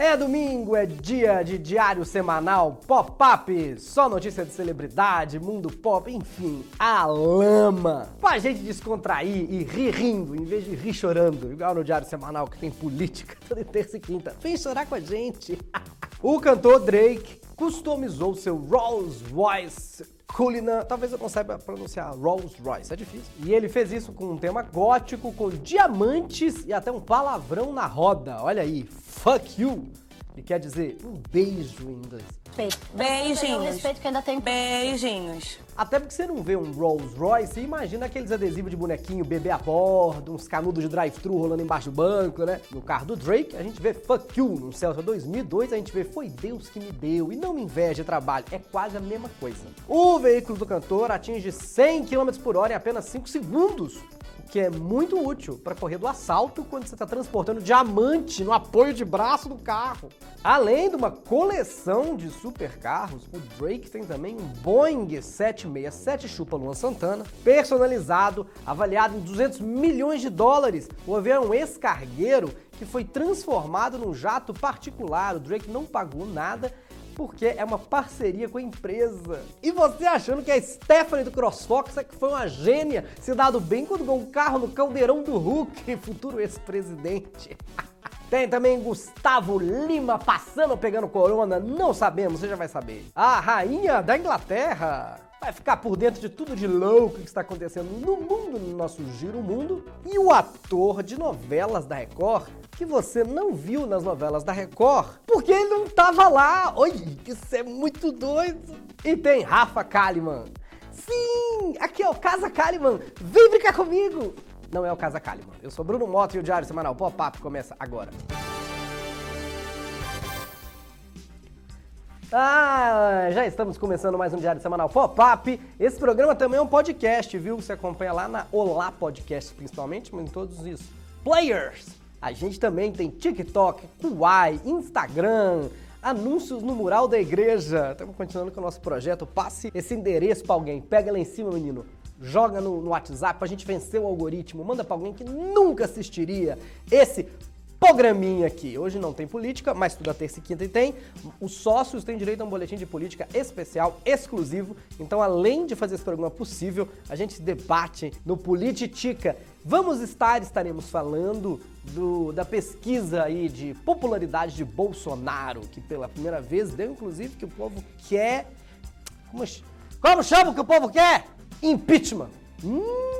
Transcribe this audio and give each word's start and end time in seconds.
É 0.00 0.16
domingo, 0.16 0.74
é 0.74 0.86
dia 0.86 1.42
de 1.42 1.58
diário 1.58 2.06
semanal 2.06 2.80
pop-up, 2.86 3.78
só 3.78 4.08
notícia 4.08 4.46
de 4.46 4.50
celebridade, 4.50 5.38
mundo 5.38 5.70
pop, 5.70 6.10
enfim, 6.10 6.64
a 6.78 7.04
lama. 7.04 8.08
Pra 8.18 8.38
gente 8.38 8.60
descontrair 8.60 9.46
e 9.52 9.62
rir 9.62 9.90
rindo, 9.90 10.34
em 10.34 10.46
vez 10.46 10.64
de 10.64 10.74
rir 10.74 10.94
chorando, 10.94 11.52
igual 11.52 11.74
no 11.74 11.84
diário 11.84 12.08
semanal 12.08 12.46
que 12.46 12.56
tem 12.56 12.70
política 12.70 13.36
toda 13.46 13.62
terça 13.62 13.98
e 13.98 14.00
quinta. 14.00 14.34
Vem 14.40 14.56
chorar 14.56 14.86
com 14.86 14.94
a 14.94 15.00
gente. 15.00 15.58
o 16.22 16.40
cantor 16.40 16.80
Drake 16.80 17.38
customizou 17.54 18.34
seu 18.34 18.56
Rolls 18.56 19.22
Royce 19.30 20.02
Cullinan, 20.34 20.84
talvez 20.84 21.12
eu 21.12 21.18
não 21.18 21.28
saiba 21.28 21.58
pronunciar 21.58 22.14
Rolls 22.16 22.56
Royce, 22.62 22.92
é 22.92 22.96
difícil. 22.96 23.30
E 23.44 23.52
ele 23.52 23.68
fez 23.68 23.92
isso 23.92 24.12
com 24.12 24.32
um 24.32 24.36
tema 24.36 24.62
gótico, 24.62 25.32
com 25.32 25.50
diamantes 25.50 26.64
e 26.66 26.72
até 26.72 26.90
um 26.90 27.00
palavrão 27.00 27.72
na 27.72 27.86
roda. 27.86 28.42
Olha 28.42 28.62
aí, 28.62 28.84
fuck 28.84 29.60
you, 29.60 29.88
que 30.34 30.42
quer 30.42 30.58
dizer 30.58 30.96
um 31.04 31.20
beijo 31.30 31.88
em 31.88 31.94
inglês. 31.94 32.39
Respeito. 32.50 32.78
Beijinhos. 32.94 33.64
Respeito 33.64 34.00
que 34.00 34.06
ainda 34.08 34.22
tem. 34.22 34.40
Beijinhos. 34.40 35.58
Até 35.76 35.98
porque 35.98 36.12
você 36.12 36.26
não 36.26 36.42
vê 36.42 36.56
um 36.56 36.72
Rolls 36.72 37.16
Royce 37.16 37.60
e 37.60 37.62
imagina 37.62 38.06
aqueles 38.06 38.30
adesivos 38.30 38.70
de 38.70 38.76
bonequinho, 38.76 39.24
bebê 39.24 39.50
a 39.50 39.56
bordo, 39.56 40.34
uns 40.34 40.46
canudos 40.46 40.82
de 40.82 40.90
drive-thru 40.90 41.38
rolando 41.38 41.62
embaixo 41.62 41.90
do 41.90 41.96
banco, 41.96 42.44
né? 42.44 42.60
No 42.70 42.82
carro 42.82 43.06
do 43.06 43.16
Drake, 43.16 43.56
a 43.56 43.62
gente 43.62 43.80
vê 43.80 43.94
Fuck 43.94 44.38
You. 44.38 44.48
No 44.60 44.72
Celta 44.72 45.00
2002, 45.00 45.72
a 45.72 45.76
gente 45.76 45.92
vê 45.92 46.04
Foi 46.04 46.28
Deus 46.28 46.68
que 46.68 46.78
me 46.78 46.92
deu. 46.92 47.32
E 47.32 47.36
não 47.36 47.54
me 47.54 47.62
inveja 47.62 48.04
trabalho. 48.04 48.44
É 48.50 48.58
quase 48.58 48.96
a 48.96 49.00
mesma 49.00 49.30
coisa. 49.40 49.64
O 49.88 50.18
veículo 50.18 50.58
do 50.58 50.66
cantor 50.66 51.10
atinge 51.12 51.50
100 51.50 52.04
km 52.04 52.30
por 52.42 52.56
hora 52.56 52.72
em 52.72 52.76
apenas 52.76 53.06
5 53.06 53.28
segundos 53.28 53.98
que 54.50 54.58
é 54.58 54.68
muito 54.68 55.16
útil 55.16 55.56
para 55.62 55.76
correr 55.76 55.96
do 55.96 56.08
assalto 56.08 56.64
quando 56.64 56.86
você 56.86 56.94
está 56.94 57.06
transportando 57.06 57.60
diamante 57.60 58.42
no 58.42 58.52
apoio 58.52 58.92
de 58.92 59.04
braço 59.04 59.48
do 59.48 59.54
carro. 59.54 60.08
Além 60.42 60.90
de 60.90 60.96
uma 60.96 61.10
coleção 61.10 62.16
de 62.16 62.28
supercarros, 62.30 63.26
o 63.32 63.38
Drake 63.58 63.88
tem 63.88 64.04
também 64.04 64.34
um 64.34 64.46
Boeing 64.60 65.20
767 65.20 66.28
Chupa 66.28 66.56
Luan 66.56 66.74
Santana, 66.74 67.24
personalizado, 67.44 68.46
avaliado 68.66 69.16
em 69.16 69.20
200 69.20 69.60
milhões 69.60 70.20
de 70.20 70.28
dólares. 70.28 70.88
O 71.06 71.14
avião 71.14 71.44
é 71.44 71.46
um 71.46 71.54
ex-cargueiro 71.54 72.50
que 72.72 72.84
foi 72.84 73.04
transformado 73.04 73.98
num 73.98 74.14
jato 74.14 74.52
particular. 74.52 75.36
O 75.36 75.40
Drake 75.40 75.70
não 75.70 75.84
pagou 75.84 76.26
nada 76.26 76.72
porque 77.14 77.46
é 77.46 77.64
uma 77.64 77.78
parceria 77.78 78.48
com 78.48 78.58
a 78.58 78.62
empresa. 78.62 79.42
E 79.62 79.70
você 79.70 80.06
achando 80.06 80.42
que 80.42 80.50
a 80.50 80.60
Stephanie 80.60 81.24
do 81.24 81.30
CrossFox 81.30 81.96
é 81.96 82.04
que 82.04 82.14
foi 82.14 82.30
uma 82.30 82.46
gênia, 82.46 83.04
se 83.20 83.34
dado 83.34 83.60
bem 83.60 83.84
quando 83.84 84.04
ganhou 84.04 84.20
um 84.20 84.30
carro 84.30 84.58
no 84.58 84.68
caldeirão 84.68 85.22
do 85.22 85.36
Hulk, 85.38 85.96
futuro 86.02 86.40
ex-presidente. 86.40 87.56
Tem 88.30 88.48
também 88.48 88.80
Gustavo 88.80 89.58
Lima 89.58 90.16
passando 90.16 90.76
pegando 90.76 91.08
corona, 91.08 91.58
não 91.58 91.92
sabemos, 91.92 92.40
você 92.40 92.48
já 92.48 92.54
vai 92.54 92.68
saber. 92.68 93.04
A 93.14 93.40
rainha 93.40 94.00
da 94.00 94.16
Inglaterra 94.16 95.29
vai 95.40 95.52
ficar 95.52 95.78
por 95.78 95.96
dentro 95.96 96.20
de 96.20 96.28
tudo 96.28 96.54
de 96.54 96.66
louco 96.66 97.16
que 97.16 97.24
está 97.24 97.40
acontecendo 97.40 97.90
no 97.98 98.16
mundo, 98.16 98.58
no 98.58 98.76
nosso 98.76 99.02
giro 99.12 99.40
mundo. 99.40 99.84
E 100.04 100.18
o 100.18 100.30
ator 100.30 101.02
de 101.02 101.18
novelas 101.18 101.86
da 101.86 101.94
Record, 101.94 102.48
que 102.72 102.84
você 102.84 103.24
não 103.24 103.54
viu 103.54 103.86
nas 103.86 104.04
novelas 104.04 104.44
da 104.44 104.52
Record, 104.52 105.08
porque 105.26 105.50
ele 105.50 105.70
não 105.70 105.88
tava 105.88 106.28
lá. 106.28 106.74
Oi, 106.76 106.92
isso 107.26 107.56
é 107.56 107.62
muito 107.62 108.12
doido. 108.12 108.76
E 109.04 109.16
tem 109.16 109.42
Rafa 109.42 109.82
Kalimann. 109.82 110.44
Sim, 110.92 111.74
aqui 111.80 112.02
é 112.02 112.08
o 112.08 112.14
Casa 112.14 112.50
Kalimann. 112.50 113.00
Vem 113.20 113.50
brincar 113.50 113.74
comigo. 113.74 114.34
Não 114.70 114.84
é 114.84 114.92
o 114.92 114.96
Casa 114.96 115.18
Kalimann. 115.18 115.56
Eu 115.62 115.70
sou 115.70 115.84
Bruno 115.84 116.06
Moto 116.06 116.34
e 116.34 116.38
o 116.38 116.42
Diário 116.42 116.68
Semanal 116.68 116.94
Pop-Up 116.94 117.38
começa 117.40 117.74
agora. 117.80 118.10
Ah, 122.32 123.28
já 123.32 123.44
estamos 123.44 123.76
começando 123.76 124.16
mais 124.16 124.32
um 124.32 124.36
Diário 124.36 124.62
Semanal 124.62 124.88
Pop-Up. 124.88 125.60
Esse 125.80 125.98
programa 125.98 126.32
também 126.32 126.60
é 126.60 126.62
um 126.62 126.66
podcast, 126.66 127.36
viu? 127.36 127.56
Você 127.56 127.72
acompanha 127.72 128.12
lá 128.12 128.28
na 128.28 128.46
Olá 128.52 128.92
Podcast, 128.92 129.52
principalmente, 129.52 130.14
mas 130.14 130.26
em 130.26 130.28
todos 130.28 130.60
os 130.60 130.80
players. 131.24 131.88
A 132.22 132.30
gente 132.30 132.60
também 132.60 132.92
tem 132.92 133.10
TikTok, 133.10 133.84
Kuai, 134.00 134.60
Instagram, 134.64 135.70
anúncios 136.00 136.62
no 136.62 136.72
mural 136.72 137.08
da 137.08 137.18
igreja. 137.18 137.90
Estamos 137.90 138.14
continuando 138.14 138.52
com 138.52 138.60
o 138.60 138.62
nosso 138.62 138.80
projeto. 138.80 139.26
Passe 139.26 139.72
esse 139.74 139.92
endereço 139.92 140.44
para 140.44 140.54
alguém. 140.54 140.80
Pega 140.80 141.10
lá 141.10 141.18
em 141.18 141.24
cima, 141.24 141.50
menino. 141.50 141.84
Joga 142.22 142.60
no, 142.60 142.80
no 142.80 142.90
WhatsApp 142.90 143.40
pra 143.40 143.48
gente 143.48 143.66
vencer 143.66 144.00
o 144.00 144.06
algoritmo. 144.06 144.64
Manda 144.64 144.84
para 144.84 144.94
alguém 144.94 145.12
que 145.12 145.24
nunca 145.24 145.84
assistiria 145.84 146.56
esse 146.92 147.26
programinha 147.80 148.46
aqui. 148.46 148.76
Hoje 148.76 148.98
não 148.98 149.10
tem 149.10 149.26
política, 149.26 149.72
mas 149.72 149.94
toda 149.94 150.12
terça 150.12 150.38
e 150.38 150.42
quinta 150.42 150.68
tem. 150.68 150.94
Os 151.40 151.52
sócios 151.52 152.04
têm 152.04 152.18
direito 152.18 152.42
a 152.42 152.44
um 152.44 152.50
boletim 152.50 152.76
de 152.76 152.84
política 152.84 153.26
especial, 153.32 153.98
exclusivo. 154.04 154.76
Então, 155.00 155.22
além 155.22 155.66
de 155.66 155.74
fazer 155.74 155.94
esse 155.94 156.04
programa 156.04 156.30
possível, 156.30 156.86
a 157.08 157.16
gente 157.16 157.40
debate 157.40 158.12
no 158.24 158.36
Politica. 158.36 159.34
Vamos 159.64 160.00
estar, 160.00 160.42
estaremos 160.42 160.90
falando 160.90 161.58
do, 161.84 162.32
da 162.32 162.44
pesquisa 162.44 163.22
aí 163.22 163.48
de 163.48 163.74
popularidade 163.84 164.54
de 164.54 164.64
Bolsonaro, 164.64 165.62
que 165.62 165.80
pela 165.80 166.08
primeira 166.08 166.40
vez 166.40 166.72
deu, 166.72 166.92
inclusive, 166.92 167.34
que 167.34 167.46
o 167.46 167.48
povo 167.48 167.82
quer. 168.08 168.46
Como, 169.30 169.44
como 170.00 170.22
chama 170.22 170.50
o 170.50 170.54
que 170.54 170.60
o 170.60 170.64
povo 170.64 170.90
quer? 170.90 171.26
Impeachment. 171.62 172.30
Hum, 172.62 173.19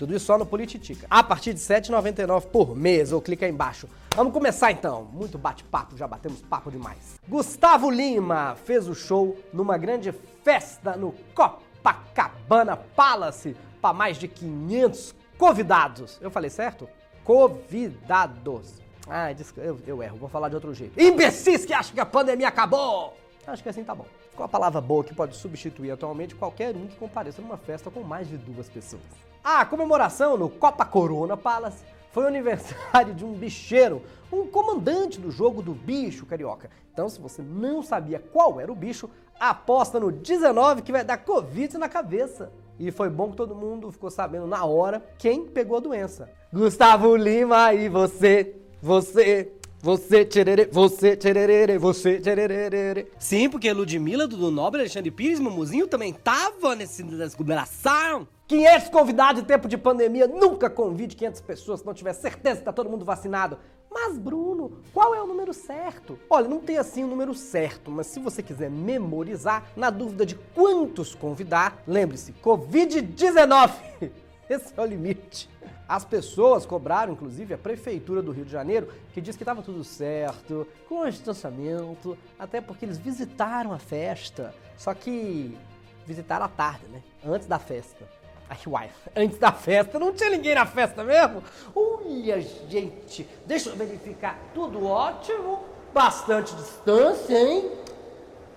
tudo 0.00 0.16
isso 0.16 0.24
só 0.24 0.38
no 0.38 0.46
Polititica. 0.46 1.06
A 1.10 1.22
partir 1.22 1.52
de 1.52 1.60
R$ 1.60 1.80
7,99 1.80 2.46
por 2.46 2.74
mês, 2.74 3.12
ou 3.12 3.20
clica 3.20 3.44
aí 3.44 3.52
embaixo. 3.52 3.86
Vamos 4.16 4.32
começar 4.32 4.72
então. 4.72 5.04
Muito 5.12 5.36
bate-papo, 5.36 5.94
já 5.94 6.08
batemos 6.08 6.40
papo 6.40 6.70
demais. 6.70 7.20
Gustavo 7.28 7.90
Lima 7.90 8.56
fez 8.64 8.88
o 8.88 8.94
show 8.94 9.36
numa 9.52 9.76
grande 9.76 10.10
festa 10.42 10.96
no 10.96 11.14
Copacabana 11.34 12.78
Palace 12.78 13.54
para 13.78 13.92
mais 13.92 14.16
de 14.16 14.26
500 14.26 15.14
convidados. 15.36 16.18
Eu 16.22 16.30
falei 16.30 16.48
certo? 16.48 16.88
Convidados. 17.22 18.80
Ah, 19.06 19.30
eu, 19.58 19.78
eu 19.86 20.02
erro, 20.02 20.16
vou 20.16 20.30
falar 20.30 20.48
de 20.48 20.54
outro 20.54 20.72
jeito. 20.72 20.98
Imbecis 20.98 21.66
que 21.66 21.74
acham 21.74 21.92
que 21.92 22.00
a 22.00 22.06
pandemia 22.06 22.48
acabou! 22.48 23.18
Acho 23.46 23.62
que 23.62 23.68
assim 23.68 23.84
tá 23.84 23.94
bom. 23.94 24.06
Qual 24.34 24.46
a 24.46 24.48
palavra 24.48 24.80
boa 24.80 25.04
que 25.04 25.14
pode 25.14 25.36
substituir 25.36 25.90
atualmente 25.90 26.34
qualquer 26.34 26.74
um 26.74 26.86
que 26.86 26.96
compareça 26.96 27.42
numa 27.42 27.58
festa 27.58 27.90
com 27.90 28.00
mais 28.00 28.28
de 28.28 28.38
duas 28.38 28.66
pessoas? 28.66 29.29
A 29.42 29.64
comemoração 29.64 30.36
no 30.36 30.50
Copa 30.50 30.84
Corona 30.84 31.34
Palace 31.34 31.82
foi 32.12 32.24
o 32.24 32.28
aniversário 32.28 33.14
de 33.14 33.24
um 33.24 33.32
bicheiro, 33.32 34.02
um 34.30 34.46
comandante 34.46 35.18
do 35.18 35.30
jogo 35.30 35.62
do 35.62 35.72
bicho 35.72 36.26
carioca. 36.26 36.68
Então, 36.92 37.08
se 37.08 37.18
você 37.18 37.40
não 37.40 37.82
sabia 37.82 38.18
qual 38.18 38.60
era 38.60 38.70
o 38.70 38.74
bicho, 38.74 39.08
aposta 39.38 39.98
no 39.98 40.12
19 40.12 40.82
que 40.82 40.92
vai 40.92 41.02
dar 41.02 41.16
Covid 41.16 41.78
na 41.78 41.88
cabeça. 41.88 42.52
E 42.78 42.90
foi 42.90 43.08
bom 43.08 43.30
que 43.30 43.36
todo 43.36 43.54
mundo 43.54 43.90
ficou 43.90 44.10
sabendo 44.10 44.46
na 44.46 44.62
hora 44.66 45.02
quem 45.18 45.46
pegou 45.46 45.78
a 45.78 45.80
doença. 45.80 46.28
Gustavo 46.52 47.16
Lima 47.16 47.72
e 47.72 47.88
você, 47.88 48.56
você, 48.82 49.52
você, 49.80 50.22
tcherere, 50.22 50.68
você, 50.70 51.16
tcherere, 51.16 51.78
você, 51.78 52.20
tcherere. 52.20 53.10
Sim, 53.18 53.48
porque 53.48 53.72
Ludmilla, 53.72 54.26
Dudu 54.26 54.50
Nobre, 54.50 54.80
Alexandre 54.80 55.10
Pires, 55.10 55.40
Mumuzinho 55.40 55.86
também 55.86 56.12
tava 56.12 56.76
nesse, 56.76 57.02
nessa 57.02 57.34
comemoração. 57.34 58.28
500 58.50 58.88
convidados 58.88 59.40
em 59.40 59.44
tempo 59.44 59.68
de 59.68 59.78
pandemia, 59.78 60.26
nunca 60.26 60.68
convide 60.68 61.14
500 61.14 61.40
pessoas 61.40 61.80
se 61.80 61.86
não 61.86 61.94
tiver 61.94 62.12
certeza 62.12 62.58
que 62.58 62.64
tá 62.64 62.72
todo 62.72 62.90
mundo 62.90 63.04
vacinado. 63.04 63.60
Mas, 63.88 64.18
Bruno, 64.18 64.72
qual 64.92 65.14
é 65.14 65.22
o 65.22 65.26
número 65.28 65.54
certo? 65.54 66.18
Olha, 66.28 66.48
não 66.48 66.58
tem 66.58 66.76
assim 66.76 67.04
o 67.04 67.06
um 67.06 67.10
número 67.10 67.32
certo, 67.32 67.92
mas 67.92 68.08
se 68.08 68.18
você 68.18 68.42
quiser 68.42 68.68
memorizar, 68.68 69.70
na 69.76 69.88
dúvida 69.88 70.26
de 70.26 70.34
quantos 70.34 71.14
convidar, 71.14 71.80
lembre-se, 71.86 72.32
Covid-19. 72.42 73.70
Esse 74.50 74.74
é 74.76 74.82
o 74.82 74.84
limite. 74.84 75.48
As 75.88 76.04
pessoas 76.04 76.66
cobraram, 76.66 77.12
inclusive, 77.12 77.54
a 77.54 77.58
Prefeitura 77.58 78.20
do 78.20 78.32
Rio 78.32 78.44
de 78.44 78.50
Janeiro, 78.50 78.88
que 79.14 79.20
diz 79.20 79.36
que 79.36 79.44
estava 79.44 79.62
tudo 79.62 79.84
certo, 79.84 80.66
com 80.88 81.02
o 81.02 81.08
distanciamento, 81.08 82.18
até 82.36 82.60
porque 82.60 82.84
eles 82.84 82.98
visitaram 82.98 83.72
a 83.72 83.78
festa. 83.78 84.52
Só 84.76 84.92
que 84.92 85.56
visitaram 86.04 86.46
à 86.46 86.48
tarde, 86.48 86.86
né? 86.88 87.00
Antes 87.24 87.46
da 87.46 87.60
festa. 87.60 88.19
Ai, 88.50 88.58
uai, 88.66 88.90
antes 89.14 89.38
da 89.38 89.52
festa 89.52 89.96
não 89.96 90.12
tinha 90.12 90.28
ninguém 90.28 90.56
na 90.56 90.66
festa 90.66 91.04
mesmo? 91.04 91.40
Olha, 91.72 92.40
gente, 92.68 93.24
deixa 93.46 93.70
eu 93.70 93.76
verificar. 93.76 94.36
Tudo 94.52 94.84
ótimo, 94.84 95.60
bastante 95.94 96.52
distância, 96.56 97.38
hein? 97.38 97.70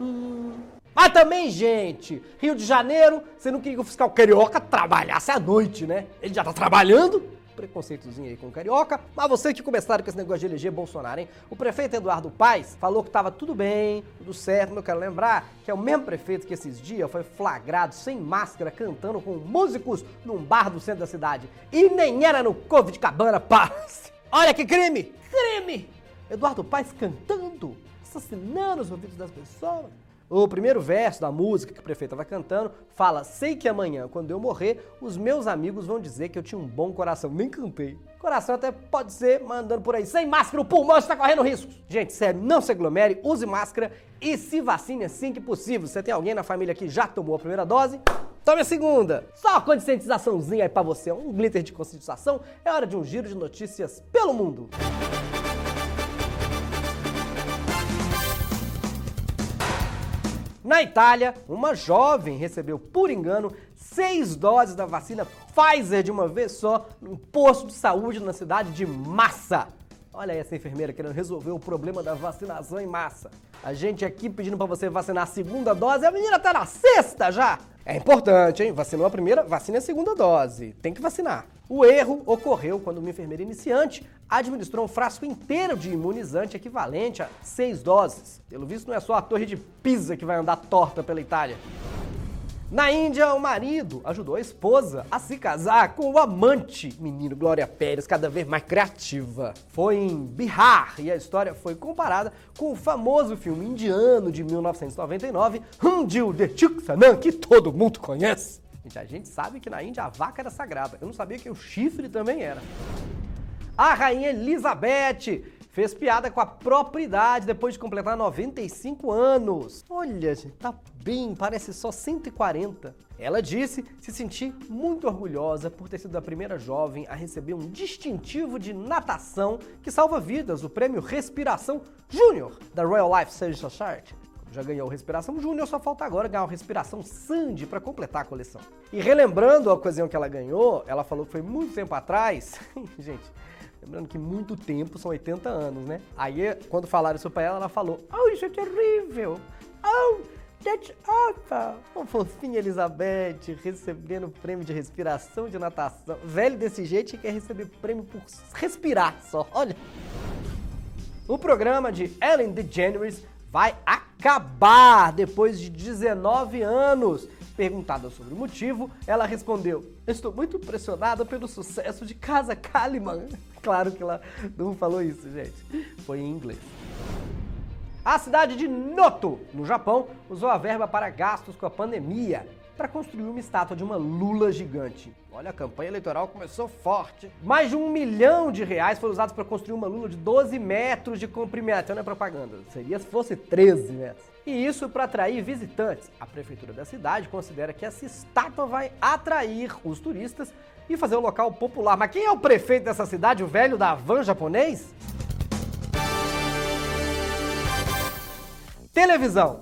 Hum. 0.02 0.54
Mas 0.96 1.14
também, 1.14 1.52
gente, 1.52 2.24
Rio 2.40 2.56
de 2.56 2.66
Janeiro, 2.66 3.22
você 3.38 3.52
não 3.52 3.60
queria 3.60 3.76
que 3.76 3.82
o 3.82 3.86
fiscal 3.86 4.10
carioca 4.10 4.60
trabalhasse 4.60 5.30
à 5.30 5.40
noite, 5.40 5.86
né? 5.86 6.08
Ele 6.24 6.34
já 6.34 6.44
tá 6.44 6.54
trabalhando 6.54 7.24
preconceitozinho 7.54 8.30
aí 8.30 8.38
com 8.38 8.48
o 8.48 8.52
carioca. 8.52 9.00
Mas 9.16 9.30
você 9.30 9.54
que 9.54 9.64
começaram 9.64 10.04
com 10.04 10.10
esse 10.10 10.18
negócio 10.18 10.40
de 10.40 10.46
eleger 10.48 10.72
Bolsonaro, 10.72 11.22
hein? 11.22 11.30
O 11.50 11.56
prefeito 11.56 11.96
Eduardo 11.96 12.30
Paes 12.30 12.76
falou 12.80 13.04
que 13.04 13.10
tava 13.10 13.32
tudo 13.32 13.56
bem, 13.56 14.04
tudo 14.18 14.34
certo, 14.34 14.70
mas 14.70 14.78
eu 14.78 14.84
quero 14.84 15.00
lembrar 15.00 15.50
que 15.64 15.72
é 15.72 15.74
o 15.74 15.78
mesmo 15.78 16.04
prefeito 16.04 16.46
que 16.46 16.54
esses 16.54 16.82
dias 16.82 17.10
foi 17.10 17.24
flagrado 17.24 17.96
sem 17.96 18.20
máscara 18.20 18.72
cantando 18.72 19.22
com 19.22 19.34
músicos 19.34 20.04
num 20.26 20.38
bar 20.38 20.70
do 20.70 20.80
centro 20.80 21.02
da 21.02 21.08
cidade. 21.08 21.50
E 21.72 21.90
nem 21.90 22.26
era 22.26 22.44
no 22.44 22.54
Covid 22.54 22.98
Cabana 23.00 23.40
Paz. 23.40 24.12
Olha 24.32 24.54
que 24.54 24.66
crime! 24.66 25.14
Crime! 25.30 25.90
Eduardo 26.30 26.64
Paes 26.64 26.92
cantando, 27.00 27.78
assassinando 28.02 28.82
os 28.82 28.92
ouvidos 28.92 29.16
das 29.18 29.30
pessoas. 29.32 29.92
O 30.36 30.48
primeiro 30.48 30.82
verso 30.82 31.22
da 31.22 31.32
música 31.32 31.72
que 31.72 31.80
o 31.80 31.84
prefeito 31.84 32.16
estava 32.16 32.26
cantando 32.26 32.72
fala: 32.96 33.24
Sei 33.24 33.56
que 33.56 33.70
amanhã, 33.70 34.08
quando 34.08 34.32
eu 34.32 34.40
morrer, 34.40 34.84
os 35.00 35.16
meus 35.16 35.46
amigos 35.46 35.86
vão 35.86 36.00
dizer 36.00 36.30
que 36.30 36.40
eu 36.40 36.42
tinha 36.42 36.58
um 36.58 36.66
bom 36.66 36.92
coração. 36.92 37.30
Nem 37.30 37.48
cantei. 37.48 38.00
Coração 38.18 38.56
até 38.56 38.72
pode 38.72 39.14
ser 39.14 39.44
mandando 39.44 39.84
por 39.84 39.94
aí. 39.94 40.08
Sem 40.08 40.26
máscara, 40.26 40.60
o 40.60 40.66
pulmão 40.66 40.98
está 40.98 41.16
correndo 41.16 41.44
riscos. 41.44 41.80
Gente, 41.88 42.14
sério, 42.14 42.42
não 42.42 42.62
se 42.62 42.72
aglomere, 42.72 43.20
use 43.22 43.46
máscara 43.46 43.92
e 44.20 44.36
se 44.36 44.60
vacine 44.60 45.04
assim 45.04 45.32
que 45.32 45.40
possível. 45.40 45.88
Você 45.88 46.02
tem 46.02 46.12
alguém 46.12 46.34
na 46.34 46.42
família 46.42 46.74
que 46.74 46.90
já 46.90 47.06
tomou 47.06 47.36
a 47.36 47.40
primeira 47.40 47.64
dose? 47.64 48.02
Tome 48.44 48.62
a 48.62 48.66
segunda! 48.66 49.28
Só 49.36 49.52
uma 49.52 49.62
conscientizaçãozinha 49.62 50.64
aí 50.64 50.70
pra 50.70 50.82
você, 50.82 51.12
um 51.12 51.32
glitter 51.32 51.62
de 51.62 51.72
conscientização. 51.72 52.42
É 52.66 52.72
hora 52.72 52.88
de 52.88 52.98
um 52.98 53.04
giro 53.04 53.28
de 53.28 53.36
notícias 53.36 54.02
pelo 54.12 54.34
mundo. 54.34 54.68
Na 60.64 60.82
Itália, 60.82 61.34
uma 61.48 61.76
jovem 61.76 62.38
recebeu, 62.38 62.80
por 62.80 63.10
engano, 63.10 63.52
seis 63.76 64.36
doses 64.36 64.76
da 64.76 64.86
vacina 64.86 65.28
Pfizer 65.54 66.02
de 66.02 66.12
uma 66.12 66.28
vez 66.28 66.54
só 66.54 66.88
num 67.02 67.18
posto 67.18 67.68
de 67.68 67.74
saúde 67.74 68.22
na 68.22 68.32
cidade 68.32 68.72
de 68.72 68.86
Massa. 68.86 69.68
Olha 70.16 70.32
essa 70.34 70.56
enfermeira 70.56 70.94
querendo 70.94 71.12
resolver 71.12 71.50
o 71.50 71.60
problema 71.60 72.04
da 72.04 72.14
vacinação 72.14 72.80
em 72.80 72.86
massa. 72.86 73.32
A 73.64 73.74
gente 73.74 74.06
aqui 74.06 74.30
pedindo 74.30 74.56
para 74.56 74.68
você 74.68 74.88
vacinar 74.88 75.24
a 75.24 75.26
segunda 75.26 75.74
dose, 75.74 76.06
a 76.06 76.12
menina 76.12 76.38
tá 76.38 76.54
na 76.54 76.68
sexta 76.68 77.32
já. 77.32 77.58
É 77.84 77.98
importante, 77.98 78.62
hein? 78.62 78.72
Vacinou 78.72 79.08
a 79.08 79.10
primeira, 79.10 79.42
vacina 79.42 79.80
a 79.80 79.82
segunda 79.82 80.14
dose. 80.14 80.76
Tem 80.84 80.94
que 80.94 81.02
vacinar. 81.02 81.48
O 81.68 81.84
erro 81.84 82.22
ocorreu 82.28 82.80
quando 82.80 83.00
uma 83.00 83.10
enfermeira 83.10 83.42
iniciante 83.42 84.08
administrou 84.30 84.86
um 84.86 84.88
frasco 84.88 85.26
inteiro 85.26 85.76
de 85.76 85.92
imunizante 85.92 86.56
equivalente 86.56 87.24
a 87.24 87.30
seis 87.42 87.82
doses. 87.82 88.40
Pelo 88.48 88.68
visto, 88.68 88.88
não 88.88 88.96
é 88.96 89.00
só 89.00 89.16
a 89.16 89.22
torre 89.22 89.48
de 89.48 89.58
Pisa 89.58 90.16
que 90.16 90.26
vai 90.26 90.38
andar 90.38 90.58
torta 90.58 91.02
pela 91.02 91.22
Itália. 91.22 91.58
Na 92.74 92.92
Índia, 92.92 93.32
o 93.36 93.40
marido 93.40 94.02
ajudou 94.04 94.34
a 94.34 94.42
esposa 94.42 95.06
a 95.12 95.20
se 95.20 95.38
casar 95.38 95.94
com 95.94 96.12
o 96.12 96.18
amante. 96.18 96.92
Menino 97.00 97.36
Glória 97.36 97.68
Pérez, 97.68 98.08
cada 98.08 98.32
vez 98.32 98.48
mais 98.48 98.64
criativa. 98.64 99.54
Foi 99.68 99.96
em 99.96 100.26
Bihar 100.26 100.96
e 100.98 101.12
a 101.12 101.16
história 101.16 101.54
foi 101.54 101.76
comparada 101.76 102.34
com 102.58 102.72
o 102.72 102.76
famoso 102.76 103.38
filme 103.38 103.64
indiano 103.64 104.32
de 104.32 104.44
1999, 104.44 105.62
Hundil 105.84 106.34
de 106.34 106.50
Chuksanan, 106.58 107.16
que 107.18 107.32
todo 107.32 107.72
mundo 107.72 108.00
conhece. 108.00 108.60
Gente, 108.84 108.98
a 108.98 109.06
gente 109.06 109.28
sabe 109.28 109.60
que 109.60 109.70
na 109.70 109.84
Índia 109.84 110.06
a 110.06 110.10
vaca 110.10 110.42
era 110.42 110.50
sagrada. 110.50 110.98
Eu 111.00 111.06
não 111.06 111.14
sabia 111.14 111.38
que 111.38 111.52
o 111.52 111.56
chifre 111.56 112.10
também 112.10 112.42
era. 112.42 112.64
A 113.78 113.94
rainha 113.94 114.32
Elizabeth 114.32 115.44
fez 115.74 115.94
piada 115.94 116.30
com 116.30 116.40
a 116.40 116.46
própria 116.46 117.04
idade 117.04 117.48
depois 117.48 117.74
de 117.74 117.80
completar 117.80 118.16
95 118.16 119.12
anos. 119.12 119.84
Olha, 119.90 120.34
gente, 120.36 120.56
tá 120.56 120.74
bem, 121.04 121.36
parece 121.36 121.74
só 121.74 121.92
140. 121.92 122.96
Ela 123.18 123.42
disse 123.42 123.84
se 124.00 124.12
sentir 124.12 124.56
muito 124.70 125.08
orgulhosa 125.08 125.72
por 125.72 125.90
ter 125.90 125.98
sido 125.98 126.16
a 126.16 126.22
primeira 126.22 126.60
jovem 126.60 127.08
a 127.10 127.16
receber 127.16 127.56
um 127.56 127.72
distintivo 127.72 128.60
de 128.60 128.72
natação 128.72 129.60
que 129.82 129.92
salva 129.92 130.20
vidas, 130.20 130.64
o 130.64 130.70
prêmio 130.70 131.02
Respiração 131.02 131.82
Júnior 132.08 132.58
da 132.74 132.86
Royal 132.86 133.12
Life 133.20 133.34
Surgery 133.34 133.58
Society 133.58 134.16
já 134.52 134.62
ganhou 134.62 134.88
Respiração 134.88 135.40
Júnior, 135.42 135.68
só 135.68 135.80
falta 135.80 136.06
agora 136.06 136.28
ganhar 136.28 136.44
o 136.44 136.48
Respiração 136.48 137.02
Sandy 137.02 137.66
para 137.66 137.82
completar 137.82 138.22
a 138.22 138.26
coleção. 138.26 138.62
E 138.92 139.02
relembrando 139.02 139.68
a 139.68 139.74
ocasião 139.74 140.08
que 140.08 140.16
ela 140.16 140.28
ganhou, 140.28 140.84
ela 140.86 141.04
falou 141.04 141.26
que 141.26 141.32
foi 141.32 141.42
muito 141.42 141.74
tempo 141.74 141.96
atrás. 141.96 142.60
Gente, 143.00 143.24
lembrando 143.84 144.08
que 144.08 144.18
muito 144.18 144.56
tempo 144.56 144.98
são 144.98 145.12
80 145.12 145.50
anos, 145.50 145.88
né? 145.88 146.02
Aí, 146.18 146.56
quando 146.70 146.88
falaram 146.88 147.16
isso 147.16 147.30
pra 147.30 147.44
ela, 147.44 147.58
ela 147.58 147.70
falou: 147.70 148.00
Oh, 148.12 148.30
isso 148.30 148.46
é 148.46 148.50
terrível! 148.50 149.40
Oh, 149.86 150.22
that's 150.64 150.94
awful! 151.08 151.80
Uma 151.96 152.06
fofinha 152.06 152.60
Elizabeth 152.60 153.58
recebendo 153.64 154.30
prêmio 154.42 154.66
de 154.66 154.74
respiração 154.74 155.50
de 155.50 155.60
natação. 155.60 156.18
Velho 156.24 156.58
desse 156.58 156.86
jeito 156.86 157.18
quer 157.18 157.34
receber 157.34 157.68
prêmio 157.82 158.04
por 158.04 158.22
respirar 158.56 159.18
só. 159.30 159.48
Olha. 159.54 159.76
O 161.28 161.38
programa 161.38 161.92
de 161.92 162.12
Ellen 162.22 162.52
DeGeneres 162.52 163.24
vai 163.50 163.78
acabar 163.86 165.14
depois 165.14 165.60
de 165.60 165.70
19 165.70 166.62
anos. 166.62 167.30
Perguntada 167.56 168.10
sobre 168.10 168.34
o 168.34 168.38
motivo, 168.38 168.90
ela 169.06 169.26
respondeu: 169.26 169.86
Estou 170.08 170.34
muito 170.34 170.58
impressionada 170.58 171.24
pelo 171.24 171.48
sucesso 171.48 172.06
de 172.06 172.16
Casa 172.16 172.56
Kalimann. 172.56 173.28
Claro 173.64 173.94
que 173.94 174.04
ela 174.04 174.22
não 174.58 174.76
falou 174.76 175.02
isso, 175.02 175.32
gente. 175.32 175.54
Foi 176.00 176.20
em 176.20 176.30
inglês. 176.30 176.60
A 178.04 178.20
cidade 178.20 178.58
de 178.58 178.68
Noto, 178.68 179.40
no 179.54 179.66
Japão, 179.66 180.08
usou 180.30 180.50
a 180.50 180.58
verba 180.58 180.86
para 180.86 181.10
gastos 181.10 181.56
com 181.56 181.66
a 181.66 181.70
pandemia 181.70 182.46
para 182.76 182.90
construir 182.90 183.24
uma 183.24 183.40
estátua 183.40 183.78
de 183.78 183.84
uma 183.84 183.96
lula 183.96 184.52
gigante. 184.52 185.14
Olha, 185.32 185.52
a 185.52 185.54
campanha 185.54 185.90
eleitoral 185.90 186.28
começou 186.28 186.68
forte. 186.68 187.32
Mais 187.42 187.70
de 187.70 187.78
um 187.78 187.90
milhão 187.90 188.52
de 188.52 188.66
reais 188.66 189.00
foram 189.00 189.14
usados 189.14 189.34
para 189.34 189.46
construir 189.46 189.74
uma 189.74 189.88
lula 189.88 190.10
de 190.10 190.18
12 190.18 190.60
metros 190.60 191.20
de 191.20 191.28
comprimento. 191.28 191.94
Não 191.94 192.02
é 192.02 192.04
propaganda, 192.04 192.58
seria 192.72 193.00
se 193.00 193.06
fosse 193.06 193.36
13 193.36 193.94
metros. 193.94 194.33
E 194.46 194.66
isso 194.66 194.90
para 194.90 195.06
atrair 195.06 195.42
visitantes. 195.42 196.12
A 196.20 196.26
prefeitura 196.26 196.74
da 196.74 196.84
cidade 196.84 197.30
considera 197.30 197.72
que 197.72 197.86
essa 197.86 198.06
estátua 198.06 198.66
vai 198.66 198.92
atrair 199.02 199.74
os 199.84 200.00
turistas 200.00 200.54
e 200.90 200.98
fazer 200.98 201.16
o 201.16 201.22
local 201.22 201.52
popular. 201.52 201.96
Mas 201.96 202.12
quem 202.12 202.26
é 202.26 202.32
o 202.32 202.38
prefeito 202.38 202.84
dessa 202.84 203.06
cidade, 203.06 203.44
o 203.44 203.48
velho 203.48 203.78
da 203.78 203.96
van 203.96 204.22
japonês? 204.22 204.94
Televisão. 208.92 209.62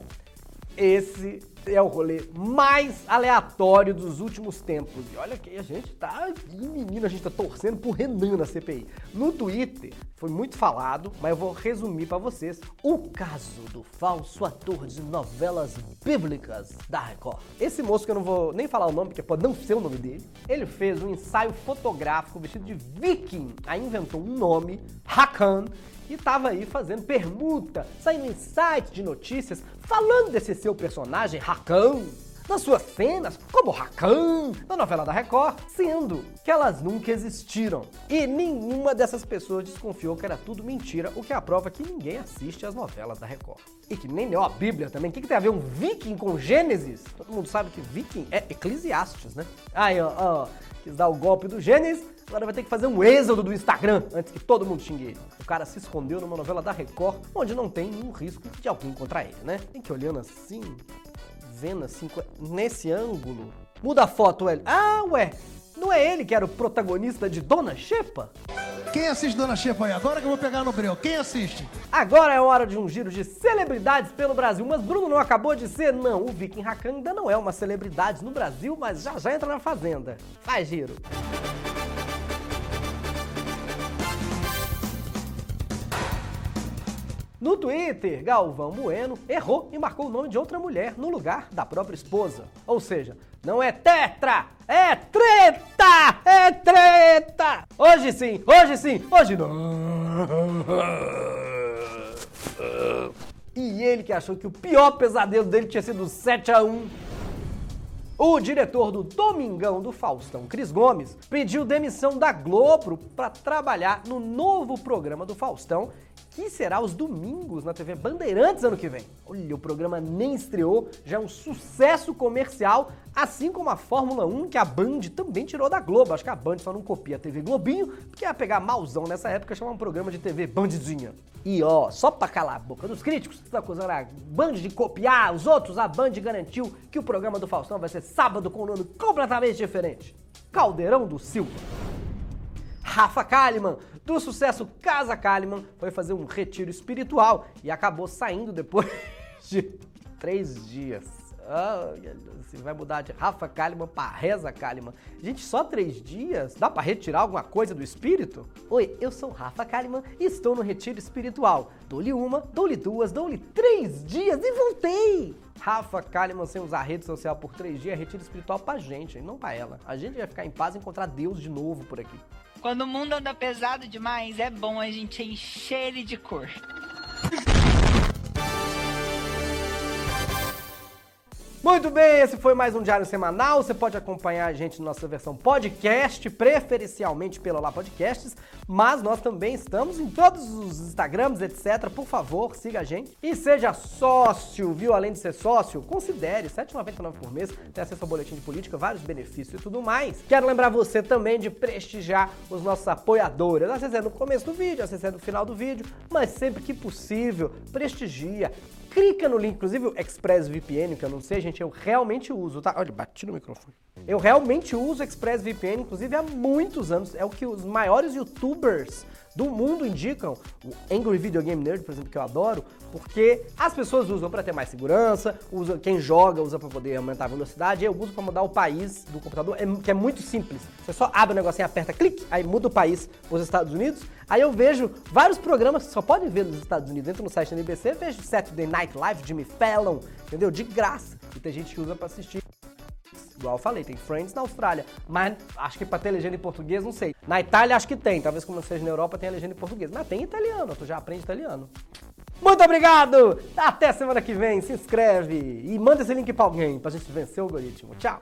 Esse 0.76 1.51
é 1.66 1.82
o 1.82 1.88
rolê 1.88 2.22
mais 2.36 3.04
aleatório 3.08 3.94
dos 3.94 4.20
últimos 4.20 4.62
tempos. 4.62 5.04
E 5.14 5.18
olha 5.18 5.38
que 5.38 5.58
a 5.58 5.62
gente 5.62 5.92
tá. 5.94 6.32
Menino, 6.54 7.06
a 7.06 7.10
gente 7.10 7.24
tá 7.24 7.30
torcendo 7.30 7.78
pro 7.78 7.92
Renan 7.92 8.38
na 8.38 8.46
CPI. 8.46 8.88
No 9.14 9.32
Twitter 9.32 9.94
foi 10.16 10.30
muito 10.30 10.58
falado, 10.58 11.12
mas 11.20 11.32
eu 11.32 11.36
vou 11.36 11.52
resumir 11.52 12.06
para 12.06 12.18
vocês 12.18 12.60
o 12.84 13.10
caso 13.10 13.62
do 13.74 13.84
falso 13.84 14.46
ator 14.46 14.86
de 14.88 15.02
novelas 15.02 15.76
bíblicas 16.04 16.74
da 16.88 17.00
Record. 17.00 17.40
Esse 17.60 17.82
moço 17.82 18.06
que 18.06 18.12
eu 18.12 18.16
não 18.16 18.24
vou 18.24 18.54
nem 18.54 18.68
falar 18.68 18.88
o 18.88 18.92
nome, 18.92 19.10
porque 19.10 19.24
pode 19.24 19.44
não 19.44 19.56
ser 19.56 19.74
o 19.74 19.80
nome 19.80 19.98
dele, 19.98 20.24
ele 20.48 20.66
fez 20.66 21.02
um 21.02 21.10
ensaio 21.10 21.52
fotográfico 21.52 22.40
vestido 22.40 22.66
de 22.66 22.74
viking. 22.74 23.56
Aí 23.66 23.84
inventou 23.84 24.22
um 24.22 24.38
nome, 24.38 24.80
Hakan, 25.06 25.66
e 26.12 26.18
tava 26.18 26.50
aí 26.50 26.66
fazendo 26.66 27.04
permuta, 27.04 27.88
saindo 28.02 28.26
em 28.26 28.36
sites 28.36 28.92
de 28.92 29.02
notícias, 29.02 29.64
falando 29.80 30.32
desse 30.32 30.54
seu 30.54 30.76
personagem, 30.76 31.40
Rakan, 31.40 32.02
nas 32.50 32.64
suas 32.64 32.82
cenas, 32.82 33.40
como 33.50 33.72
Rakan, 33.72 34.52
na 34.68 34.76
novela 34.76 35.06
da 35.06 35.12
Record, 35.14 35.58
sendo 35.70 36.26
que 36.44 36.52
elas 36.52 36.82
nunca 36.82 37.12
existiram. 37.12 37.86
E 38.10 38.28
nenhuma 38.28 38.94
dessas 38.94 39.24
pessoas 39.24 39.64
desconfiou 39.64 40.18
que 40.18 40.26
era 40.26 40.36
tudo 40.36 40.62
mentira, 40.62 41.14
o 41.16 41.24
que 41.24 41.32
é 41.32 41.36
a 41.36 41.42
prova 41.42 41.72
que 41.72 41.82
ninguém 41.82 42.18
assiste 42.18 42.66
às 42.66 42.76
novelas 42.76 43.20
da 43.20 43.26
Record. 43.26 43.62
E 43.90 43.96
que 43.96 44.08
nem 44.08 44.28
leu 44.28 44.44
a 44.44 44.50
Bíblia 44.50 44.90
também. 44.90 45.10
O 45.10 45.14
que, 45.14 45.22
que 45.22 45.28
tem 45.28 45.38
a 45.38 45.40
ver 45.40 45.50
um 45.50 45.60
viking 45.60 46.18
com 46.18 46.38
Gênesis? 46.38 47.04
Todo 47.16 47.32
mundo 47.32 47.48
sabe 47.48 47.70
que 47.70 47.80
viking 47.80 48.28
é 48.32 48.44
Eclesiastes, 48.50 49.34
né? 49.34 49.46
Aí, 49.74 50.02
ó, 50.02 50.12
ó, 50.18 50.48
quis 50.84 50.96
dar 50.96 51.08
o 51.08 51.16
golpe 51.16 51.48
do 51.48 51.62
Gênesis, 51.62 52.06
agora 52.32 52.46
vai 52.46 52.54
ter 52.54 52.64
que 52.64 52.70
fazer 52.70 52.88
um 52.88 53.04
êxodo 53.04 53.44
do 53.44 53.54
Instagram 53.54 54.04
antes 54.14 54.32
que 54.32 54.40
todo 54.40 54.66
mundo 54.66 54.82
xingue 54.82 55.04
ele. 55.04 55.18
O 55.40 55.46
cara 55.46 55.66
se 55.66 55.78
escondeu 55.80 56.22
numa 56.22 56.38
novela 56.38 56.62
da 56.62 56.72
Record, 56.72 57.18
onde 57.36 57.54
não 57.54 57.70
tem 57.70 57.92
nenhum 57.92 58.12
risco 58.12 58.42
de 58.62 58.70
alguém 58.70 58.90
encontrar 58.90 59.26
ele, 59.26 59.36
né? 59.44 59.60
Tem 59.72 59.82
que 59.82 59.92
olhando 59.92 60.20
assim, 60.20 60.62
vendo 61.52 61.84
assim, 61.84 62.10
nesse 62.40 62.90
ângulo. 62.90 63.54
Muda 63.84 64.04
a 64.04 64.08
foto, 64.08 64.50
ele. 64.50 64.62
Ah, 64.66 65.04
ué, 65.10 65.32
não 65.76 65.92
é 65.92 66.14
ele 66.14 66.24
que 66.24 66.34
era 66.34 66.46
o 66.46 66.48
protagonista 66.48 67.30
de 67.30 67.42
Dona 67.42 67.76
Xepa? 67.76 68.32
Quem 68.94 69.08
assiste 69.10 69.36
Dona 69.36 69.58
Xepa 69.58 69.88
aí? 69.88 69.92
Agora 69.92 70.22
que 70.22 70.26
eu 70.26 70.30
vou 70.30 70.38
pegar 70.38 70.64
no 70.64 70.72
breu. 70.72 70.96
Quem 70.96 71.18
assiste? 71.18 71.68
Agora 71.92 72.34
é 72.34 72.40
hora 72.40 72.66
de 72.66 72.78
um 72.78 72.88
giro 72.88 73.10
de 73.10 73.26
celebridades 73.26 74.12
pelo 74.14 74.34
Brasil. 74.34 74.66
Mas 74.66 74.82
Bruno 74.82 75.10
não 75.10 75.18
acabou 75.18 75.54
de 75.54 75.68
ser? 75.68 75.92
Não, 75.92 76.24
o 76.24 76.28
Viking 76.28 76.64
Hakan 76.64 76.96
ainda 76.96 77.14
não 77.14 77.30
é 77.30 77.36
uma 77.36 77.52
celebridade 77.52 78.24
no 78.24 78.32
Brasil, 78.32 78.78
mas 78.80 79.04
já 79.04 79.18
já 79.18 79.34
entra 79.34 79.50
na 79.50 79.60
Fazenda. 79.60 80.18
Faz 80.44 80.70
giro. 80.70 80.96
No 87.42 87.58
Twitter, 87.58 88.24
Galvão 88.24 88.70
Bueno 88.70 89.18
errou 89.28 89.68
e 89.72 89.80
marcou 89.80 90.06
o 90.06 90.10
nome 90.10 90.30
de 90.30 90.38
outra 90.38 90.60
mulher 90.60 90.94
no 90.96 91.10
lugar 91.10 91.48
da 91.52 91.66
própria 91.66 91.96
esposa. 91.96 92.44
Ou 92.68 92.80
seja, 92.80 93.18
não 93.44 93.64
é 93.64 93.72
tetra, 93.72 94.46
é 94.68 94.96
treta! 94.96 96.20
É 96.24 96.52
treta! 96.52 97.64
Hoje 97.76 98.14
sim, 98.14 98.44
hoje 98.46 98.78
sim, 98.78 99.04
hoje 99.10 99.36
não. 99.36 99.50
E 103.54 103.84
ele 103.84 104.04
que 104.04 104.14
achou 104.14 104.38
que 104.38 104.48
o 104.48 104.52
pior 104.52 104.92
pesadelo 104.92 105.44
dele 105.44 105.68
tinha 105.68 105.82
sido 105.82 106.08
7 106.08 106.52
a 106.52 106.64
1 106.64 106.88
o 108.24 108.40
diretor 108.40 108.92
do 108.92 109.02
Domingão 109.02 109.82
do 109.82 109.92
Faustão, 109.92 110.46
Cris 110.46 110.72
Gomes, 110.72 111.18
pediu 111.28 111.66
demissão 111.66 112.20
da 112.20 112.32
Globo 112.32 112.96
para 113.16 113.32
trabalhar 113.32 114.04
no 114.06 114.20
novo 114.20 114.78
programa 114.78 115.26
do 115.26 115.34
Faustão 115.34 115.90
que 116.30 116.48
será 116.48 116.80
os 116.80 116.94
domingos 116.94 117.64
na 117.64 117.74
TV 117.74 117.96
Bandeirantes 117.96 118.64
ano 118.64 118.78
que 118.78 118.88
vem. 118.88 119.04
Olha, 119.26 119.56
o 119.56 119.58
programa 119.58 120.00
nem 120.00 120.36
estreou, 120.36 120.88
já 121.04 121.18
é 121.18 121.20
um 121.20 121.28
sucesso 121.28 122.14
comercial, 122.14 122.92
assim 123.16 123.52
como 123.52 123.72
a 123.72 123.76
Fórmula 123.76 124.24
1 124.24 124.50
que 124.50 124.58
a 124.58 124.64
Band 124.64 125.00
também 125.16 125.44
tirou 125.44 125.68
da 125.68 125.80
Globo. 125.80 126.14
Acho 126.14 126.24
que 126.24 126.30
a 126.30 126.36
Band 126.36 126.60
só 126.60 126.72
não 126.72 126.84
copia 126.84 127.16
a 127.16 127.20
TV 127.20 127.42
Globinho, 127.42 127.88
porque 127.88 128.24
ia 128.24 128.36
pegar 128.36 128.60
malzão 128.60 129.06
nessa 129.06 129.30
época 129.30 129.56
chamar 129.56 129.72
um 129.72 129.78
programa 129.78 130.12
de 130.12 130.20
TV 130.20 130.46
Bandzinha. 130.46 131.12
E 131.44 131.64
ó, 131.64 131.90
só 131.90 132.12
pra 132.12 132.28
calar 132.28 132.58
a 132.58 132.60
boca 132.60 132.88
dos 132.88 133.02
críticos, 133.02 133.40
estão 133.40 133.60
acusando 133.60 133.92
a 133.92 134.06
Band 134.28 134.54
de 134.54 134.70
copiar 134.70 135.34
os 135.34 135.48
outros, 135.48 135.78
a 135.78 135.88
Band 135.88 136.12
garantiu 136.12 136.76
que 136.92 137.00
o 137.00 137.04
programa 137.04 137.40
do 137.40 137.48
Faustão 137.48 137.80
vai 137.80 137.90
ser 137.90 138.02
sábado 138.02 138.52
com 138.52 138.64
um 138.64 138.68
nome 138.68 138.84
completamente 138.84 139.58
diferente. 139.58 140.16
Caldeirão 140.52 141.08
do 141.08 141.18
Silva. 141.18 141.52
Rafa 142.84 143.24
Kalimann, 143.24 143.78
do 144.06 144.20
sucesso 144.20 144.68
Casa 144.82 145.16
Kalimann, 145.16 145.66
foi 145.78 145.90
fazer 145.92 146.14
um 146.14 146.26
retiro 146.26 146.70
espiritual 146.70 147.48
e 147.64 147.72
acabou 147.72 148.08
saindo 148.08 148.52
depois 148.52 148.88
de 149.50 149.64
três 150.20 150.68
dias. 150.68 151.21
Ah, 151.54 151.94
você 152.42 152.56
vai 152.56 152.74
mudar 152.74 153.02
de 153.02 153.12
Rafa 153.12 153.46
Kalimann 153.46 153.86
para 153.86 154.10
Reza 154.10 154.54
Kalimann. 154.54 154.94
Gente, 155.22 155.44
só 155.44 155.66
três 155.66 156.02
dias? 156.02 156.56
Dá 156.56 156.70
para 156.70 156.82
retirar 156.82 157.20
alguma 157.20 157.44
coisa 157.44 157.76
do 157.76 157.84
espírito? 157.84 158.48
Oi, 158.70 158.96
eu 159.02 159.12
sou 159.12 159.32
Rafa 159.32 159.66
Kalimann 159.66 160.02
e 160.18 160.24
estou 160.24 160.56
no 160.56 160.62
retiro 160.62 160.98
espiritual. 160.98 161.74
Dou-lhe 161.90 162.14
uma, 162.14 162.40
dou-lhe 162.54 162.78
duas, 162.78 163.12
dou-lhe 163.12 163.38
três 163.38 164.02
dias 164.06 164.40
e 164.42 164.52
voltei! 164.54 165.36
Rafa 165.60 166.02
Kalimann 166.02 166.46
sem 166.46 166.62
usar 166.62 166.84
rede 166.84 167.06
social 167.06 167.36
por 167.36 167.54
três 167.54 167.82
dias 167.82 167.96
é 167.96 167.98
retiro 167.98 168.24
espiritual 168.24 168.58
pra 168.58 168.78
gente, 168.78 169.20
não 169.20 169.38
pra 169.38 169.54
ela. 169.54 169.78
A 169.86 169.98
gente 169.98 170.18
vai 170.18 170.28
ficar 170.28 170.46
em 170.46 170.52
paz 170.52 170.74
e 170.74 170.78
encontrar 170.78 171.06
Deus 171.06 171.42
de 171.42 171.50
novo 171.50 171.84
por 171.84 172.00
aqui. 172.00 172.18
Quando 172.62 172.82
o 172.82 172.88
mundo 172.88 173.14
anda 173.14 173.34
pesado 173.34 173.88
demais, 173.90 174.40
é 174.40 174.50
bom 174.50 174.80
a 174.80 174.90
gente 174.90 175.22
encher 175.22 175.88
ele 175.88 176.04
de 176.04 176.16
cor. 176.16 176.48
Muito 181.64 181.92
bem, 181.92 182.22
esse 182.22 182.38
foi 182.38 182.56
mais 182.56 182.74
um 182.74 182.82
Diário 182.82 183.06
Semanal. 183.06 183.62
Você 183.62 183.72
pode 183.72 183.96
acompanhar 183.96 184.48
a 184.48 184.54
gente 184.54 184.80
na 184.80 184.86
nossa 184.86 185.08
versão 185.08 185.36
podcast, 185.36 186.28
preferencialmente 186.28 187.40
pelo 187.40 187.62
Lá 187.62 187.72
Podcasts, 187.72 188.36
mas 188.68 189.04
nós 189.04 189.22
também 189.22 189.54
estamos 189.54 190.00
em 190.00 190.10
todos 190.10 190.50
os 190.50 190.80
Instagrams, 190.80 191.40
etc. 191.40 191.88
Por 191.96 192.08
favor, 192.08 192.56
siga 192.56 192.80
a 192.80 192.84
gente 192.84 193.16
e 193.22 193.36
seja 193.36 193.74
sócio, 193.74 194.74
viu? 194.74 194.92
Além 194.92 195.14
de 195.14 195.20
ser 195.20 195.34
sócio, 195.34 195.84
considere 195.84 196.48
R$ 196.48 196.64
7,99 196.64 197.14
por 197.22 197.32
mês, 197.32 197.52
tem 197.72 197.84
acesso 197.84 198.04
ao 198.04 198.10
boletim 198.10 198.34
de 198.34 198.42
política, 198.42 198.76
vários 198.76 199.04
benefícios 199.04 199.62
e 199.62 199.64
tudo 199.64 199.84
mais. 199.84 200.18
Quero 200.28 200.48
lembrar 200.48 200.70
você 200.70 201.04
também 201.04 201.40
de 201.40 201.52
prestigiar 201.52 202.32
os 202.50 202.64
nossos 202.64 202.88
apoiadores, 202.88 203.70
acessando 203.70 204.06
no 204.06 204.10
começo 204.10 204.48
do 204.48 204.54
vídeo, 204.54 204.84
acessando 204.84 205.18
no 205.18 205.20
final 205.20 205.46
do 205.46 205.54
vídeo, 205.54 205.86
mas 206.10 206.32
sempre 206.32 206.64
que 206.64 206.74
possível, 206.74 207.52
prestigia 207.72 208.52
clica 208.92 209.28
no 209.28 209.38
link, 209.38 209.56
inclusive 209.56 209.88
o 209.88 209.94
ExpressVPN, 209.98 210.96
que 210.96 211.04
eu 211.04 211.10
não 211.10 211.22
sei, 211.22 211.40
gente, 211.40 211.62
eu 211.62 211.70
realmente 211.70 212.32
uso, 212.34 212.62
tá? 212.62 212.74
Olha, 212.78 212.92
bati 212.92 213.26
no 213.26 213.34
microfone. 213.34 213.74
Eu 214.08 214.18
realmente 214.18 214.76
uso 214.76 215.02
ExpressVPN, 215.02 215.82
inclusive 215.82 216.16
há 216.16 216.22
muitos 216.22 216.92
anos. 216.92 217.16
É 217.16 217.24
o 217.24 217.30
que 217.30 217.46
os 217.46 217.64
maiores 217.64 218.14
youtubers 218.14 219.06
do 219.36 219.46
mundo 219.50 219.86
indicam, 219.86 220.38
o 220.64 220.94
Angry 220.94 221.18
Video 221.18 221.42
Game 221.42 221.64
Nerd, 221.64 221.84
por 221.84 221.92
exemplo, 221.94 222.10
que 222.10 222.18
eu 222.18 222.22
adoro, 222.22 222.64
porque 222.92 223.44
as 223.58 223.74
pessoas 223.74 224.10
usam 224.10 224.30
para 224.30 224.44
ter 224.44 224.54
mais 224.54 224.70
segurança, 224.70 225.40
usa, 225.52 225.78
quem 225.78 226.00
joga 226.00 226.42
usa 226.42 226.60
para 226.60 226.68
poder 226.68 226.98
aumentar 226.98 227.26
a 227.26 227.30
velocidade, 227.30 227.86
eu 227.86 227.96
uso 227.98 228.12
para 228.12 228.24
mudar 228.24 228.42
o 228.42 228.50
país 228.50 229.06
do 229.06 229.20
computador, 229.20 229.56
é, 229.60 229.66
que 229.82 229.92
é 229.92 229.94
muito 229.94 230.22
simples. 230.22 230.62
Você 230.86 230.94
só 230.94 231.10
abre 231.14 231.34
o 231.34 231.36
negocinho, 231.36 231.66
aperta 231.66 231.94
clique, 231.94 232.26
aí 232.30 232.44
muda 232.44 232.68
o 232.68 232.72
país 232.72 233.10
os 233.30 233.42
Estados 233.42 233.74
Unidos. 233.74 234.02
Aí 234.30 234.42
eu 234.42 234.52
vejo 234.52 234.92
vários 235.12 235.38
programas 235.38 235.86
que 235.88 235.94
só 235.94 236.02
podem 236.02 236.30
ver 236.30 236.46
nos 236.46 236.58
Estados 236.58 236.90
Unidos. 236.90 237.10
Entro 237.10 237.24
no 237.24 237.30
site 237.30 237.52
da 237.52 237.58
NBC, 237.58 237.94
vejo 237.94 238.22
Saturday 238.22 238.68
Night 238.68 238.98
Live, 238.98 239.22
Jimmy 239.26 239.44
Fallon, 239.44 240.00
entendeu? 240.28 240.50
De 240.50 240.64
graça. 240.64 241.18
E 241.36 241.40
tem 241.40 241.52
gente 241.52 241.74
que 241.74 241.82
usa 241.82 241.96
para 241.96 242.06
assistir 242.06 242.42
Igual 243.42 243.56
eu 243.56 243.60
falei, 243.60 243.84
tem 243.84 243.98
Friends 243.98 244.36
na 244.36 244.42
Austrália, 244.42 244.86
mas 245.10 245.36
acho 245.58 245.80
que 245.80 245.86
pra 245.86 245.98
ter 245.98 246.12
legenda 246.12 246.36
em 246.36 246.40
português, 246.40 246.84
não 246.84 246.92
sei. 246.92 247.16
Na 247.28 247.40
Itália 247.40 247.76
acho 247.76 247.88
que 247.88 247.96
tem, 247.96 248.22
talvez 248.22 248.46
como 248.46 248.62
seja 248.62 248.84
na 248.84 248.92
Europa 248.92 249.18
tenha 249.18 249.32
legenda 249.32 249.56
em 249.56 249.58
português, 249.58 249.90
mas 249.92 250.08
tem 250.08 250.22
italiano, 250.22 250.76
tu 250.76 250.86
já 250.86 250.98
aprende 250.98 251.24
italiano. 251.24 251.68
Muito 252.40 252.64
obrigado! 252.64 253.40
Até 253.58 253.92
semana 253.94 254.22
que 254.22 254.34
vem, 254.34 254.62
se 254.62 254.74
inscreve 254.74 255.64
e 255.66 255.78
manda 255.80 256.04
esse 256.04 256.14
link 256.14 256.32
pra 256.34 256.46
alguém 256.46 256.78
pra 256.78 256.92
gente 256.92 257.12
vencer 257.12 257.44
o 257.44 257.48
algoritmo. 257.48 257.96
Tchau! 257.96 258.22